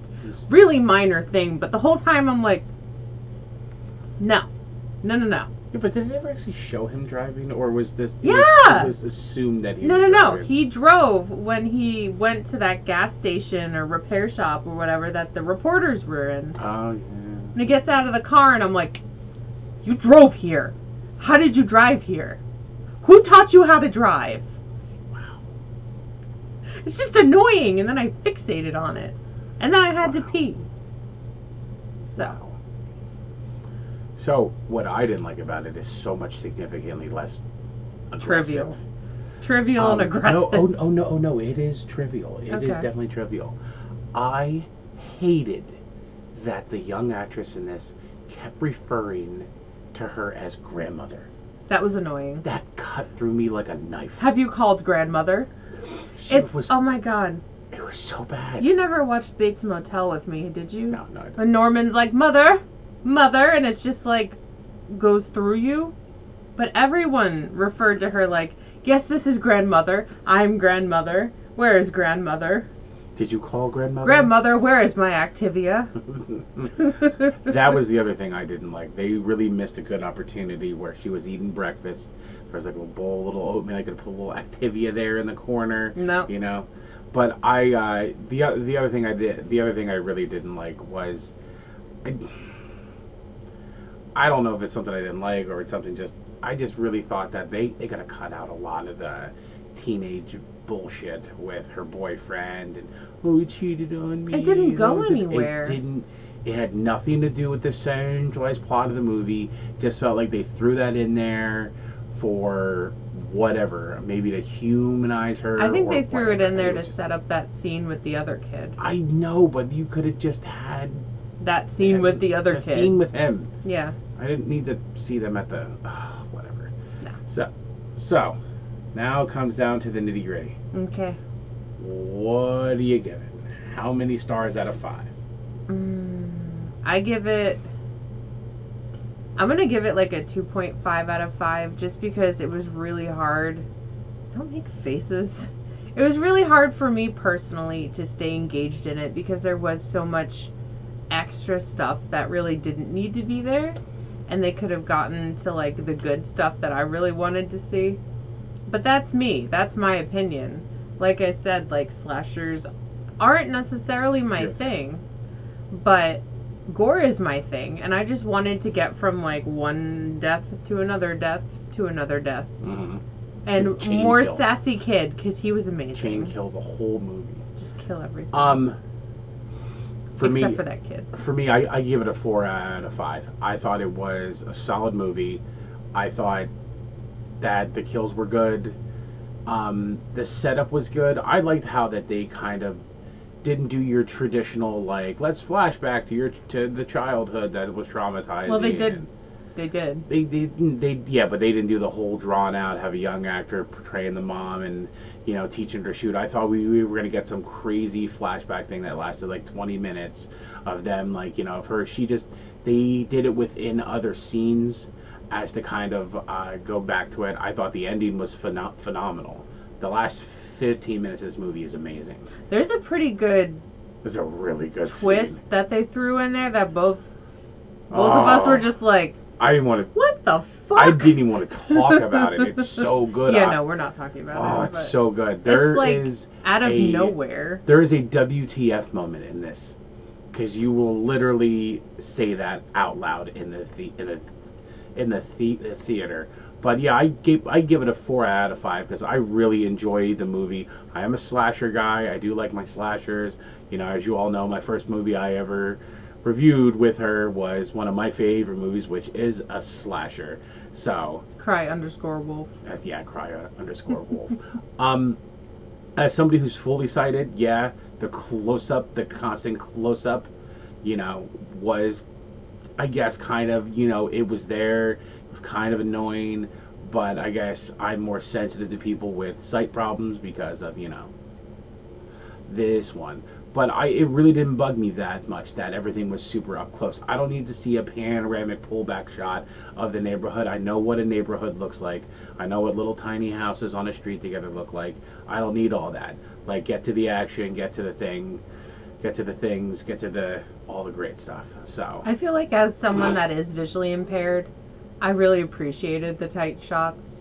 Really 0.48 0.78
minor 0.78 1.24
thing, 1.24 1.58
but 1.58 1.72
the 1.72 1.80
whole 1.80 1.96
time 1.96 2.28
I'm 2.28 2.44
like, 2.44 2.62
no, 4.20 4.42
no, 5.02 5.16
no, 5.16 5.26
no, 5.26 5.46
Yeah, 5.72 5.80
but 5.80 5.94
did 5.94 6.12
it 6.12 6.14
ever 6.14 6.30
actually 6.30 6.52
show 6.52 6.86
him 6.86 7.06
driving, 7.06 7.50
or 7.50 7.72
was 7.72 7.94
this? 7.94 8.12
it 8.22 8.28
Yeah! 8.28 8.84
was- 8.84 9.02
It 9.02 9.04
was 9.04 9.14
assumed 9.18 9.64
that 9.64 9.78
he. 9.78 9.84
no, 9.86 9.98
was 9.98 10.02
no, 10.02 10.08
no. 10.16 10.30
driving? 10.30 10.46
He 10.46 10.64
drove 10.66 11.30
when 11.30 11.66
he 11.66 12.08
went 12.08 12.46
to 12.48 12.58
that 12.58 12.84
gas 12.84 13.16
station 13.16 13.74
or 13.74 13.84
repair 13.84 14.28
shop 14.28 14.64
or 14.64 14.76
whatever 14.76 15.10
that 15.10 15.34
the 15.34 15.42
reporters 15.42 16.04
were 16.04 16.28
in. 16.30 16.54
Oh 16.60 16.92
yeah. 16.92 16.98
And 17.52 17.60
he 17.60 17.66
gets 17.66 17.88
out 17.88 18.06
of 18.06 18.12
the 18.14 18.20
car, 18.20 18.54
and 18.54 18.62
I'm 18.62 18.72
like, 18.72 19.00
you 19.82 19.94
drove 19.94 20.34
here. 20.34 20.72
How 21.18 21.36
did 21.36 21.56
you 21.56 21.64
drive 21.64 22.04
here? 22.04 22.38
Who 23.04 23.22
taught 23.22 23.52
you 23.52 23.64
how 23.64 23.78
to 23.80 23.88
drive? 23.88 24.42
Wow. 25.12 25.40
It's 26.86 26.96
just 26.98 27.16
annoying, 27.16 27.80
and 27.80 27.88
then 27.88 27.98
I 27.98 28.10
fixated 28.10 28.74
on 28.80 28.96
it. 28.96 29.14
And 29.60 29.72
then 29.72 29.80
I 29.80 29.92
had 29.92 30.12
to 30.12 30.20
pee. 30.22 30.56
So, 32.16 32.52
So 34.18 34.52
what 34.68 34.86
I 34.86 35.06
didn't 35.06 35.24
like 35.24 35.38
about 35.38 35.66
it 35.66 35.76
is 35.76 35.88
so 35.88 36.16
much 36.16 36.36
significantly 36.38 37.08
less 37.08 37.36
aggressive. 38.12 38.54
trivial. 38.54 38.76
Trivial 39.40 39.86
Um, 39.86 40.00
and 40.00 40.02
aggressive. 40.02 40.40
No, 40.40 40.50
oh, 40.52 40.74
oh 40.78 40.90
no, 40.90 41.04
oh 41.06 41.18
no, 41.18 41.38
it 41.40 41.58
is 41.58 41.84
trivial. 41.84 42.38
It 42.38 42.48
is 42.48 42.54
Okay. 42.54 42.66
definitely 42.68 43.08
trivial. 43.08 43.56
I 44.14 44.64
hated 45.18 45.64
that 46.44 46.68
the 46.70 46.78
young 46.78 47.12
actress 47.12 47.56
in 47.56 47.66
this 47.66 47.94
kept 48.28 48.60
referring 48.60 49.46
to 49.94 50.06
her 50.06 50.32
as 50.34 50.56
grandmother. 50.56 51.26
That 51.68 51.82
was 51.82 51.94
annoying. 51.94 52.42
That 52.42 52.64
cut 52.76 53.06
through 53.16 53.32
me 53.32 53.48
like 53.48 53.68
a 53.68 53.74
knife. 53.74 54.18
Have 54.18 54.38
you 54.38 54.48
called 54.48 54.84
grandmother? 54.84 55.48
She 56.18 56.34
It's 56.36 56.54
was, 56.54 56.70
oh 56.70 56.80
my 56.80 56.98
god. 56.98 57.40
it 57.72 57.82
was 57.82 57.96
so 57.98 58.24
bad. 58.24 58.64
You 58.64 58.76
never 58.76 59.04
watched 59.04 59.36
Bates 59.38 59.62
Motel 59.62 60.10
with 60.10 60.28
me, 60.28 60.48
did 60.48 60.72
you? 60.72 60.88
no, 60.88 61.06
no. 61.12 61.20
When 61.34 61.50
Norman's 61.52 61.94
like, 61.94 62.12
"Mother, 62.12 62.60
mother, 63.04 63.46
and 63.50 63.64
it's 63.66 63.82
just 63.82 64.04
like 64.06 64.32
goes 64.98 65.26
through 65.26 65.56
you. 65.56 65.94
But 66.56 66.70
everyone 66.74 67.50
referred 67.52 68.00
to 68.00 68.10
her 68.10 68.26
like, 68.26 68.54
yes, 68.84 69.06
this 69.06 69.26
is 69.26 69.38
grandmother. 69.38 70.06
I'm 70.26 70.58
grandmother. 70.58 71.32
Where 71.56 71.78
is 71.78 71.90
grandmother? 71.90 72.66
Did 73.22 73.30
you 73.30 73.38
call 73.38 73.68
grandmother? 73.68 74.06
Grandmother, 74.06 74.58
where 74.58 74.82
is 74.82 74.96
my 74.96 75.10
Activia? 75.10 75.86
that 77.44 77.72
was 77.72 77.86
the 77.86 77.96
other 78.00 78.16
thing 78.16 78.32
I 78.32 78.44
didn't 78.44 78.72
like. 78.72 78.96
They 78.96 79.12
really 79.12 79.48
missed 79.48 79.78
a 79.78 79.80
good 79.80 80.02
opportunity 80.02 80.74
where 80.74 80.96
she 80.96 81.08
was 81.08 81.28
eating 81.28 81.52
breakfast. 81.52 82.08
There 82.46 82.56
was 82.56 82.64
like 82.64 82.74
a 82.74 82.80
bowl, 82.80 83.22
a 83.22 83.26
little 83.26 83.42
oatmeal. 83.42 83.76
I 83.76 83.84
could 83.84 83.96
put 83.96 84.08
a 84.08 84.10
little 84.10 84.32
Activia 84.32 84.92
there 84.92 85.18
in 85.18 85.28
the 85.28 85.36
corner. 85.36 85.92
No. 85.94 86.26
You 86.26 86.40
know, 86.40 86.66
but 87.12 87.38
I 87.44 87.72
uh, 87.72 88.12
the 88.28 88.60
the 88.64 88.76
other 88.76 88.88
thing 88.88 89.06
I 89.06 89.12
did 89.12 89.48
the 89.48 89.60
other 89.60 89.72
thing 89.72 89.88
I 89.88 89.94
really 89.94 90.26
didn't 90.26 90.56
like 90.56 90.82
was 90.88 91.34
I, 92.04 92.16
I 94.16 94.28
don't 94.28 94.42
know 94.42 94.56
if 94.56 94.62
it's 94.62 94.72
something 94.72 94.92
I 94.92 95.00
didn't 95.00 95.20
like 95.20 95.46
or 95.46 95.60
it's 95.60 95.70
something 95.70 95.94
just 95.94 96.16
I 96.42 96.56
just 96.56 96.76
really 96.76 97.02
thought 97.02 97.30
that 97.30 97.52
they 97.52 97.68
they 97.68 97.86
gotta 97.86 98.02
cut 98.02 98.32
out 98.32 98.48
a 98.48 98.54
lot 98.54 98.88
of 98.88 98.98
the 98.98 99.30
teenage 99.82 100.36
bullshit 100.66 101.24
with 101.38 101.68
her 101.70 101.84
boyfriend 101.84 102.76
and 102.76 102.88
oh 103.24 103.38
he 103.38 103.44
cheated 103.46 103.92
on 103.94 104.24
me. 104.24 104.34
It 104.34 104.44
didn't 104.44 104.76
go 104.76 105.02
it 105.02 105.10
anywhere. 105.10 105.64
It 105.64 105.68
didn't. 105.68 106.04
It 106.44 106.54
had 106.54 106.74
nothing 106.74 107.20
to 107.20 107.30
do 107.30 107.50
with 107.50 107.62
the 107.62 107.70
centralized 107.72 108.64
plot 108.66 108.88
of 108.88 108.94
the 108.96 109.00
movie. 109.02 109.48
Just 109.80 110.00
felt 110.00 110.16
like 110.16 110.30
they 110.30 110.42
threw 110.42 110.74
that 110.76 110.96
in 110.96 111.14
there 111.14 111.72
for 112.18 112.92
whatever, 113.30 114.00
maybe 114.04 114.30
to 114.32 114.40
humanize 114.40 115.40
her. 115.40 115.60
I 115.60 115.70
think 115.70 115.88
they 115.88 116.02
threw 116.02 116.32
it 116.32 116.40
in 116.40 116.56
there 116.56 116.72
to 116.72 116.82
set 116.84 117.12
up 117.12 117.26
that 117.28 117.50
scene 117.50 117.86
with 117.86 118.02
the 118.02 118.16
other 118.16 118.40
kid. 118.50 118.74
I 118.78 118.98
know, 118.98 119.46
but 119.46 119.72
you 119.72 119.84
could 119.86 120.04
have 120.04 120.18
just 120.18 120.44
had 120.44 120.90
That 121.44 121.68
scene 121.68 122.00
with 122.00 122.20
the 122.20 122.34
other 122.34 122.54
a 122.56 122.60
kid. 122.60 122.74
scene 122.74 122.98
with 122.98 123.12
him. 123.12 123.46
yeah. 123.64 123.92
I 124.20 124.26
didn't 124.26 124.46
need 124.48 124.66
to 124.66 124.78
see 124.94 125.18
them 125.18 125.36
at 125.36 125.48
the 125.48 125.66
ugh, 125.84 126.26
whatever. 126.32 126.70
No. 127.02 127.10
So, 127.28 127.52
so 127.96 128.36
now 128.94 129.22
it 129.22 129.30
comes 129.30 129.56
down 129.56 129.80
to 129.80 129.90
the 129.90 130.00
nitty 130.00 130.24
gritty. 130.24 130.56
Okay. 130.74 131.16
What 131.80 132.76
do 132.76 132.82
you 132.82 132.98
give 132.98 133.14
it? 133.14 133.32
How 133.74 133.92
many 133.92 134.18
stars 134.18 134.56
out 134.56 134.68
of 134.68 134.76
five? 134.76 135.06
Mm, 135.66 136.30
I 136.84 137.00
give 137.00 137.26
it. 137.26 137.58
I'm 139.36 139.48
gonna 139.48 139.66
give 139.66 139.86
it 139.86 139.96
like 139.96 140.12
a 140.12 140.22
2.5 140.22 141.08
out 141.08 141.20
of 141.20 141.32
5 141.34 141.76
just 141.76 142.00
because 142.00 142.40
it 142.40 142.50
was 142.50 142.68
really 142.68 143.06
hard. 143.06 143.58
Don't 144.32 144.50
make 144.52 144.68
faces. 144.82 145.48
It 145.94 146.00
was 146.00 146.16
really 146.16 146.42
hard 146.42 146.72
for 146.72 146.90
me 146.90 147.10
personally 147.10 147.90
to 147.92 148.06
stay 148.06 148.34
engaged 148.34 148.86
in 148.86 148.96
it 148.96 149.14
because 149.14 149.42
there 149.42 149.58
was 149.58 149.84
so 149.84 150.06
much 150.06 150.50
extra 151.10 151.60
stuff 151.60 151.98
that 152.08 152.30
really 152.30 152.56
didn't 152.56 152.90
need 152.90 153.12
to 153.12 153.22
be 153.22 153.42
there. 153.42 153.74
And 154.28 154.42
they 154.42 154.52
could 154.52 154.70
have 154.70 154.86
gotten 154.86 155.36
to 155.36 155.52
like 155.52 155.84
the 155.84 155.92
good 155.92 156.26
stuff 156.26 156.58
that 156.60 156.72
I 156.72 156.80
really 156.80 157.12
wanted 157.12 157.50
to 157.50 157.58
see. 157.58 157.98
But 158.72 158.82
that's 158.82 159.14
me. 159.14 159.46
That's 159.46 159.76
my 159.76 159.96
opinion. 159.96 160.60
Like 160.98 161.20
I 161.20 161.30
said, 161.30 161.70
like 161.70 161.92
slashers 161.92 162.66
aren't 163.20 163.50
necessarily 163.50 164.22
my 164.22 164.42
Yeah. 164.42 164.48
thing 164.52 164.98
but 165.84 166.20
gore 166.74 167.00
is 167.00 167.18
my 167.18 167.40
thing 167.40 167.80
and 167.80 167.94
i 167.94 168.04
just 168.04 168.24
wanted 168.24 168.60
to 168.60 168.70
get 168.70 168.94
from 168.94 169.22
like 169.22 169.44
one 169.46 170.18
death 170.20 170.44
to 170.66 170.80
another 170.80 171.14
death 171.14 171.42
to 171.72 171.86
another 171.86 172.20
death 172.20 172.46
Mm-hmm. 172.62 172.98
and 173.46 173.80
Chain 173.80 174.02
more 174.02 174.22
kill. 174.22 174.36
sassy 174.36 174.76
kid 174.78 175.16
because 175.16 175.38
he 175.38 175.52
was 175.52 175.66
amazing 175.66 175.94
Chain 175.94 176.26
kill 176.26 176.50
the 176.50 176.60
whole 176.60 176.98
movie. 177.00 177.34
just 177.56 177.78
kill 177.78 178.02
everything 178.02 178.34
Um, 178.34 178.74
for 180.16 180.26
except 180.26 180.50
me, 180.50 180.56
for 180.56 180.62
that 180.64 180.84
kid 180.84 181.06
for 181.16 181.32
me, 181.32 181.48
I, 181.48 181.76
I 181.76 181.80
give 181.82 182.00
it 182.02 182.08
a 182.08 182.14
four 182.14 182.44
out 182.44 182.84
of 182.84 182.92
five. 182.94 183.28
I 183.40 183.56
thought 183.56 183.80
it 183.80 183.90
was 183.90 184.42
a 184.42 184.54
solid 184.54 184.94
movie. 184.94 185.40
I 185.94 186.10
thought 186.10 186.46
that 187.42 187.74
the 187.74 187.82
kills 187.82 188.14
were 188.14 188.26
good. 188.26 188.74
Um, 189.46 189.98
the 190.14 190.24
setup 190.24 190.72
was 190.72 190.88
good. 190.88 191.18
I 191.18 191.40
liked 191.40 191.64
how 191.64 191.88
that 191.88 192.08
they 192.08 192.26
kind 192.26 192.62
of 192.62 192.78
didn't 193.42 193.68
do 193.68 193.80
your 193.80 194.04
traditional 194.04 194.84
like 194.84 195.18
let's 195.18 195.42
flashback 195.42 196.06
to 196.06 196.14
your 196.14 196.30
to 196.48 196.68
the 196.68 196.84
childhood 196.84 197.52
that 197.52 197.74
was 197.74 197.88
traumatized. 197.88 198.48
well 198.48 198.60
they 198.60 198.72
did 198.72 199.04
they 199.56 199.66
did 199.66 200.08
They, 200.08 200.24
they 200.24 200.46
they 200.46 201.02
yeah, 201.06 201.26
but 201.26 201.40
they 201.40 201.52
didn't 201.52 201.66
do 201.68 201.78
the 201.78 201.90
whole 201.90 202.16
drawn 202.16 202.54
out 202.54 202.78
have 202.78 202.94
a 202.94 202.98
young 202.98 203.26
actor 203.26 203.64
portraying 203.64 204.14
the 204.14 204.22
mom 204.22 204.62
and 204.62 204.88
you 205.26 205.34
know 205.34 205.46
teaching 205.46 205.82
her 205.82 205.92
to 205.92 205.98
shoot. 205.98 206.14
I 206.14 206.28
thought 206.28 206.48
we, 206.48 206.66
we 206.66 206.84
were 206.84 206.96
gonna 206.96 207.08
get 207.08 207.28
some 207.28 207.42
crazy 207.42 208.08
flashback 208.08 208.68
thing 208.68 208.82
that 208.82 208.96
lasted 208.96 209.26
like 209.26 209.44
20 209.44 209.76
minutes 209.76 210.28
of 210.64 210.84
them 210.84 211.12
like 211.12 211.36
you 211.36 211.44
know 211.44 211.56
of 211.56 211.66
her. 211.66 211.84
She 211.84 212.06
just 212.06 212.28
they 212.64 213.06
did 213.10 213.26
it 213.26 213.34
within 213.34 213.80
other 213.80 214.14
scenes 214.14 214.86
as 215.32 215.50
to 215.52 215.62
kind 215.62 215.92
of 215.94 216.14
uh, 216.28 216.56
go 216.58 216.78
back 216.78 217.10
to 217.12 217.24
it. 217.24 217.36
I 217.40 217.52
thought 217.52 217.72
the 217.72 217.86
ending 217.88 218.18
was 218.18 218.34
pheno- 218.34 218.76
phenomenal. 218.78 219.44
The 219.80 219.88
last 219.88 220.22
15 220.60 221.00
minutes 221.02 221.22
of 221.22 221.26
this 221.28 221.38
movie 221.38 221.64
is 221.64 221.74
amazing. 221.74 222.16
there's 222.50 222.70
a 222.70 222.78
pretty 222.78 223.10
good 223.12 223.58
There's 224.02 224.16
a 224.16 224.22
really 224.22 224.68
good 224.68 224.88
twist 224.92 225.36
scene. 225.38 225.44
that 225.48 225.70
they 225.70 225.84
threw 225.84 226.18
in 226.18 226.32
there 226.32 226.50
that 226.50 226.72
both 226.72 226.98
both 227.90 228.12
of 228.12 228.26
us 228.28 228.42
Oh. 228.44 228.50
were 228.50 228.58
just 228.58 228.80
like 228.82 229.14
I 229.40 229.50
didn't 229.52 229.64
want 229.66 229.82
to. 229.86 229.98
what 229.98 230.24
the 230.24 230.44
fuck 230.68 230.78
I 230.78 230.90
didn't 230.90 231.08
even 231.18 231.30
want 231.30 231.50
to 231.50 231.56
talk 231.74 232.00
about 232.00 232.34
it. 232.34 232.56
It's 232.56 232.68
so 232.68 233.06
good. 233.18 233.34
yeah 233.34 233.46
I- 233.46 233.54
no 233.54 233.64
we're 233.64 233.74
not 233.76 233.94
talking 233.96 234.22
about 234.22 234.36
Oh, 234.58 234.62
it 234.62 234.66
it's 234.68 234.88
so 234.90 235.10
good. 235.10 235.42
There 235.42 235.72
is 235.72 235.76
like 235.78 236.30
out 236.44 236.62
of 236.62 236.70
a- 236.70 236.92
nowhere 236.92 237.60
there 237.66 237.80
is 237.82 237.92
a 237.92 238.02
WTF 238.02 238.92
moment 238.92 239.24
in 239.24 239.40
this 239.40 239.76
because 240.30 240.56
you 240.56 240.70
will 240.70 241.02
literally 241.02 241.82
say 241.98 242.34
that 242.34 242.62
out 242.74 242.98
loud 242.98 243.30
in 243.30 243.50
the, 243.50 243.66
the 243.76 243.92
in 243.98 244.06
the 244.06 244.20
in 244.96 245.10
the, 245.10 245.22
the, 245.38 245.56
the 245.56 245.74
theater. 245.74 246.28
But 246.60 246.78
yeah, 246.78 246.94
I 246.94 247.08
give 247.08 247.46
I 247.48 247.60
give 247.60 247.82
it 247.82 247.88
a 247.88 247.94
four 247.94 248.24
out 248.24 248.52
of 248.52 248.58
five 248.58 248.86
because 248.86 249.02
I 249.02 249.14
really 249.14 249.66
enjoy 249.66 250.14
the 250.14 250.24
movie. 250.24 250.68
I 250.94 251.02
am 251.02 251.14
a 251.14 251.18
slasher 251.18 251.70
guy. 251.72 252.12
I 252.14 252.18
do 252.18 252.34
like 252.34 252.52
my 252.52 252.64
slashers. 252.64 253.36
You 253.70 253.78
know, 253.78 253.88
as 253.88 254.06
you 254.06 254.16
all 254.16 254.30
know, 254.30 254.46
my 254.46 254.60
first 254.60 254.88
movie 254.88 255.16
I 255.16 255.34
ever 255.34 255.78
reviewed 256.22 256.76
with 256.76 256.98
her 256.98 257.30
was 257.30 257.74
one 257.74 257.88
of 257.88 257.94
my 257.94 258.10
favorite 258.10 258.58
movies, 258.58 258.86
which 258.86 259.08
is 259.08 259.42
a 259.48 259.60
slasher. 259.60 260.38
So 260.72 261.22
it's 261.24 261.34
cry 261.34 261.68
underscore 261.68 262.20
wolf 262.20 262.48
uh, 262.70 262.76
yeah, 262.84 263.02
cry 263.02 263.32
underscore 263.58 264.02
wolf. 264.02 264.30
um, 264.78 265.16
as 265.96 266.14
somebody 266.14 266.38
who's 266.38 266.56
fully 266.56 266.86
sighted, 266.86 267.32
yeah, 267.36 267.72
the 267.98 268.08
close 268.08 268.70
up, 268.70 268.94
the 268.94 269.04
constant 269.04 269.58
close 269.58 270.06
up, 270.06 270.26
you 270.82 270.96
know, 270.96 271.28
was, 271.60 272.04
I 272.78 272.86
guess, 272.86 273.16
kind 273.16 273.50
of, 273.50 273.76
you 273.76 273.88
know, 273.88 274.08
it 274.08 274.22
was 274.22 274.46
there. 274.46 274.92
It 274.92 275.00
was 275.30 275.40
kind 275.40 275.74
of 275.74 275.80
annoying, 275.80 276.48
but 276.90 277.18
I 277.18 277.30
guess 277.30 277.72
I'm 277.78 278.00
more 278.00 278.20
sensitive 278.20 278.70
to 278.70 278.76
people 278.76 279.12
with 279.12 279.42
sight 279.42 279.72
problems 279.72 280.18
because 280.18 280.62
of, 280.62 280.78
you 280.78 280.88
know, 280.88 281.08
this 282.50 282.94
one. 282.94 283.22
But 283.52 283.68
I, 283.68 283.88
it 283.88 284.08
really 284.08 284.32
didn't 284.32 284.56
bug 284.56 284.78
me 284.78 284.90
that 284.92 285.28
much 285.28 285.54
that 285.56 285.74
everything 285.74 286.08
was 286.08 286.22
super 286.22 286.56
up 286.56 286.74
close. 286.74 287.02
I 287.06 287.16
don't 287.16 287.28
need 287.28 287.46
to 287.48 287.54
see 287.54 287.76
a 287.76 287.82
panoramic 287.82 288.62
pullback 288.62 289.10
shot 289.10 289.46
of 289.76 289.92
the 289.92 290.00
neighborhood. 290.00 290.46
I 290.46 290.56
know 290.56 290.78
what 290.78 290.98
a 290.98 291.04
neighborhood 291.04 291.58
looks 291.58 291.80
like. 291.80 292.02
I 292.38 292.46
know 292.46 292.60
what 292.60 292.76
little 292.76 292.94
tiny 292.94 293.30
houses 293.30 293.74
on 293.74 293.88
a 293.88 293.92
street 293.92 294.22
together 294.22 294.48
look 294.48 294.72
like. 294.72 294.94
I 295.28 295.38
don't 295.38 295.54
need 295.54 295.74
all 295.74 295.90
that. 295.90 296.16
Like 296.46 296.64
get 296.64 296.84
to 296.84 296.94
the 296.94 297.10
action, 297.10 297.52
get 297.52 297.74
to 297.74 297.82
the 297.82 297.92
thing, 297.92 298.40
get 299.02 299.14
to 299.16 299.24
the 299.24 299.34
things, 299.34 299.82
get 299.82 300.00
to 300.00 300.08
the 300.08 300.42
all 300.68 300.84
the 300.84 300.90
great 300.90 301.18
stuff. 301.18 301.46
So 301.64 302.02
I 302.04 302.14
feel 302.14 302.32
like 302.32 302.52
as 302.52 302.76
someone 302.76 303.14
that 303.14 303.30
is 303.30 303.52
visually 303.52 303.92
impaired, 303.92 304.46
I 305.00 305.10
really 305.10 305.40
appreciated 305.40 306.18
the 306.18 306.28
tight 306.28 306.62
shots. 306.62 307.20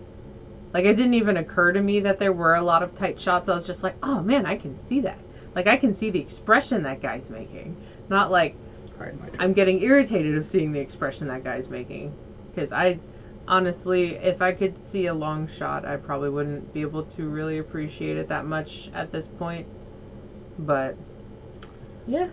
Like 0.72 0.84
it 0.84 0.94
didn't 0.94 1.14
even 1.14 1.36
occur 1.36 1.72
to 1.72 1.80
me 1.80 2.00
that 2.00 2.18
there 2.18 2.32
were 2.32 2.54
a 2.54 2.62
lot 2.62 2.82
of 2.82 2.94
tight 2.94 3.20
shots. 3.20 3.48
I 3.48 3.54
was 3.54 3.66
just 3.66 3.82
like, 3.82 3.96
"Oh 4.02 4.22
man, 4.22 4.46
I 4.46 4.56
can 4.56 4.78
see 4.78 5.00
that." 5.00 5.18
Like 5.54 5.66
I 5.66 5.76
can 5.76 5.92
see 5.92 6.10
the 6.10 6.20
expression 6.20 6.82
that 6.84 7.02
guy's 7.02 7.28
making. 7.28 7.76
Not 8.08 8.30
like 8.30 8.54
right. 8.98 9.14
I'm 9.38 9.52
getting 9.52 9.82
irritated 9.82 10.36
of 10.36 10.46
seeing 10.46 10.72
the 10.72 10.80
expression 10.80 11.28
that 11.28 11.44
guy's 11.44 11.68
making 11.68 12.14
because 12.50 12.72
I 12.72 12.98
honestly, 13.48 14.14
if 14.16 14.40
I 14.40 14.52
could 14.52 14.86
see 14.86 15.06
a 15.06 15.14
long 15.14 15.48
shot, 15.48 15.84
I 15.84 15.96
probably 15.96 16.30
wouldn't 16.30 16.72
be 16.72 16.80
able 16.82 17.04
to 17.04 17.28
really 17.28 17.58
appreciate 17.58 18.16
it 18.16 18.28
that 18.28 18.46
much 18.46 18.90
at 18.94 19.12
this 19.12 19.26
point. 19.26 19.66
But 20.58 20.96
yeah. 22.06 22.28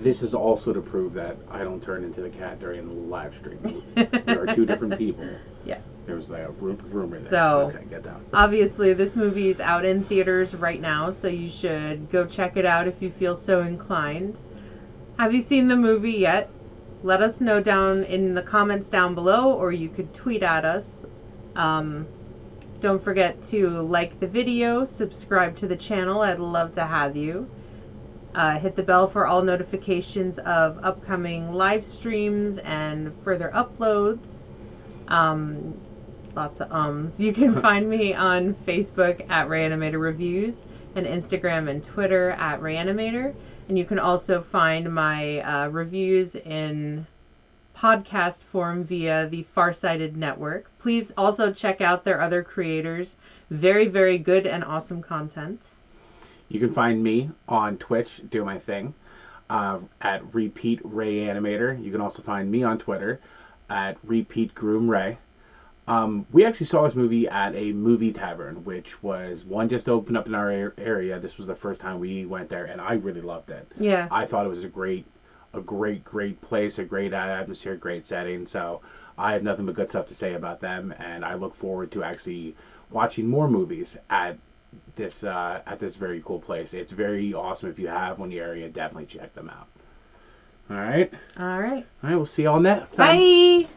This 0.00 0.22
is 0.22 0.34
also 0.34 0.72
to 0.72 0.80
prove 0.80 1.12
that 1.14 1.36
I 1.50 1.58
don't 1.58 1.82
turn 1.82 2.02
into 2.04 2.22
the 2.22 2.30
cat 2.30 2.58
during 2.58 2.86
the 2.88 2.94
live 2.94 3.34
stream. 3.36 3.82
there 3.94 4.42
are 4.42 4.54
two 4.54 4.66
different 4.66 4.98
people. 4.98 5.28
Yes. 5.64 5.84
There 6.06 6.16
was 6.16 6.28
like 6.28 6.42
a 6.42 6.50
ru- 6.50 6.76
rumor 6.88 7.16
there. 7.20 7.30
So- 7.30 7.72
okay, 7.72 7.84
get 7.88 8.02
down. 8.02 8.24
Obviously, 8.32 8.94
this 8.94 9.14
movie 9.14 9.48
is 9.48 9.60
out 9.60 9.84
in 9.84 10.02
theaters 10.02 10.56
right 10.56 10.80
now, 10.80 11.12
so 11.12 11.28
you 11.28 11.48
should 11.48 12.10
go 12.10 12.26
check 12.26 12.56
it 12.56 12.64
out 12.64 12.88
if 12.88 13.00
you 13.00 13.10
feel 13.12 13.36
so 13.36 13.60
inclined. 13.60 14.36
Have 15.20 15.32
you 15.32 15.40
seen 15.40 15.68
the 15.68 15.76
movie 15.76 16.14
yet? 16.14 16.50
Let 17.04 17.22
us 17.22 17.40
know 17.40 17.60
down 17.60 18.02
in 18.04 18.34
the 18.34 18.42
comments 18.42 18.88
down 18.88 19.14
below, 19.14 19.52
or 19.52 19.70
you 19.70 19.88
could 19.88 20.12
tweet 20.12 20.42
at 20.42 20.64
us. 20.64 21.06
Um, 21.54 22.08
don't 22.80 23.02
forget 23.02 23.40
to 23.44 23.68
like 23.82 24.18
the 24.18 24.26
video, 24.26 24.84
subscribe 24.84 25.54
to 25.58 25.68
the 25.68 25.76
channel. 25.76 26.22
I'd 26.22 26.40
love 26.40 26.74
to 26.74 26.84
have 26.84 27.16
you. 27.16 27.48
Uh, 28.34 28.58
hit 28.58 28.74
the 28.76 28.82
bell 28.82 29.06
for 29.06 29.26
all 29.26 29.42
notifications 29.42 30.38
of 30.38 30.78
upcoming 30.82 31.52
live 31.52 31.84
streams 31.84 32.58
and 32.58 33.12
further 33.22 33.50
uploads. 33.54 34.48
Um, 35.08 35.74
lots 36.34 36.60
of 36.60 36.72
ums. 36.72 37.20
You 37.20 37.34
can 37.34 37.60
find 37.62 37.88
me 37.88 38.14
on 38.14 38.54
Facebook 38.66 39.28
at 39.28 39.48
Reanimator 39.48 40.00
Reviews 40.00 40.64
and 40.94 41.06
Instagram 41.06 41.68
and 41.68 41.84
Twitter 41.84 42.30
at 42.30 42.60
Reanimator. 42.60 43.34
And 43.68 43.78
you 43.78 43.84
can 43.84 43.98
also 43.98 44.40
find 44.40 44.92
my 44.92 45.40
uh, 45.40 45.68
reviews 45.68 46.34
in 46.34 47.06
podcast 47.76 48.38
form 48.38 48.84
via 48.84 49.28
the 49.28 49.42
Farsighted 49.42 50.16
Network. 50.16 50.70
Please 50.78 51.12
also 51.16 51.52
check 51.52 51.80
out 51.80 52.04
their 52.04 52.20
other 52.20 52.42
creators. 52.42 53.16
Very, 53.50 53.88
very 53.88 54.18
good 54.18 54.46
and 54.46 54.64
awesome 54.64 55.02
content. 55.02 55.66
You 56.52 56.60
can 56.60 56.74
find 56.74 57.02
me 57.02 57.30
on 57.48 57.78
Twitch, 57.78 58.20
do 58.28 58.44
my 58.44 58.58
thing, 58.58 58.92
uh, 59.48 59.78
at 60.02 60.34
Repeat 60.34 60.80
Ray 60.84 61.20
Animator. 61.20 61.82
You 61.82 61.90
can 61.90 62.02
also 62.02 62.22
find 62.22 62.50
me 62.50 62.62
on 62.62 62.78
Twitter 62.78 63.20
at 63.70 63.96
Repeat 64.04 64.54
Groom 64.54 64.86
Ray. 64.86 65.16
Um, 65.88 66.26
we 66.30 66.44
actually 66.44 66.66
saw 66.66 66.82
this 66.82 66.94
movie 66.94 67.26
at 67.26 67.54
a 67.54 67.72
movie 67.72 68.12
tavern, 68.12 68.64
which 68.64 69.02
was 69.02 69.46
one 69.46 69.70
just 69.70 69.88
opened 69.88 70.18
up 70.18 70.26
in 70.26 70.34
our 70.34 70.74
area. 70.76 71.18
This 71.18 71.38
was 71.38 71.46
the 71.46 71.54
first 71.54 71.80
time 71.80 71.98
we 71.98 72.26
went 72.26 72.50
there, 72.50 72.66
and 72.66 72.82
I 72.82 72.92
really 72.94 73.22
loved 73.22 73.48
it. 73.48 73.66
Yeah. 73.78 74.08
I 74.10 74.26
thought 74.26 74.44
it 74.44 74.50
was 74.50 74.62
a 74.62 74.68
great, 74.68 75.06
a 75.54 75.60
great, 75.62 76.04
great 76.04 76.38
place, 76.42 76.78
a 76.78 76.84
great 76.84 77.14
atmosphere, 77.14 77.76
great 77.76 78.04
setting. 78.04 78.46
So 78.46 78.82
I 79.16 79.32
have 79.32 79.42
nothing 79.42 79.64
but 79.64 79.74
good 79.74 79.88
stuff 79.88 80.06
to 80.08 80.14
say 80.14 80.34
about 80.34 80.60
them, 80.60 80.92
and 80.98 81.24
I 81.24 81.32
look 81.34 81.54
forward 81.54 81.90
to 81.92 82.04
actually 82.04 82.56
watching 82.90 83.26
more 83.26 83.48
movies 83.48 83.96
at 84.10 84.36
this 84.94 85.24
uh, 85.24 85.62
at 85.66 85.78
this 85.78 85.96
very 85.96 86.22
cool 86.24 86.40
place. 86.40 86.74
It's 86.74 86.92
very 86.92 87.34
awesome. 87.34 87.70
If 87.70 87.78
you 87.78 87.88
have 87.88 88.18
one 88.18 88.30
in 88.30 88.36
the 88.36 88.42
area, 88.42 88.68
definitely 88.68 89.06
check 89.06 89.34
them 89.34 89.50
out. 89.50 89.68
All 90.70 90.76
right, 90.76 91.12
All 91.38 91.58
right. 91.58 91.86
all 92.02 92.10
right. 92.10 92.16
We'll 92.16 92.26
see 92.26 92.44
y'all 92.44 92.60
next 92.60 92.94
time. 92.94 93.18
Bye. 93.18 93.68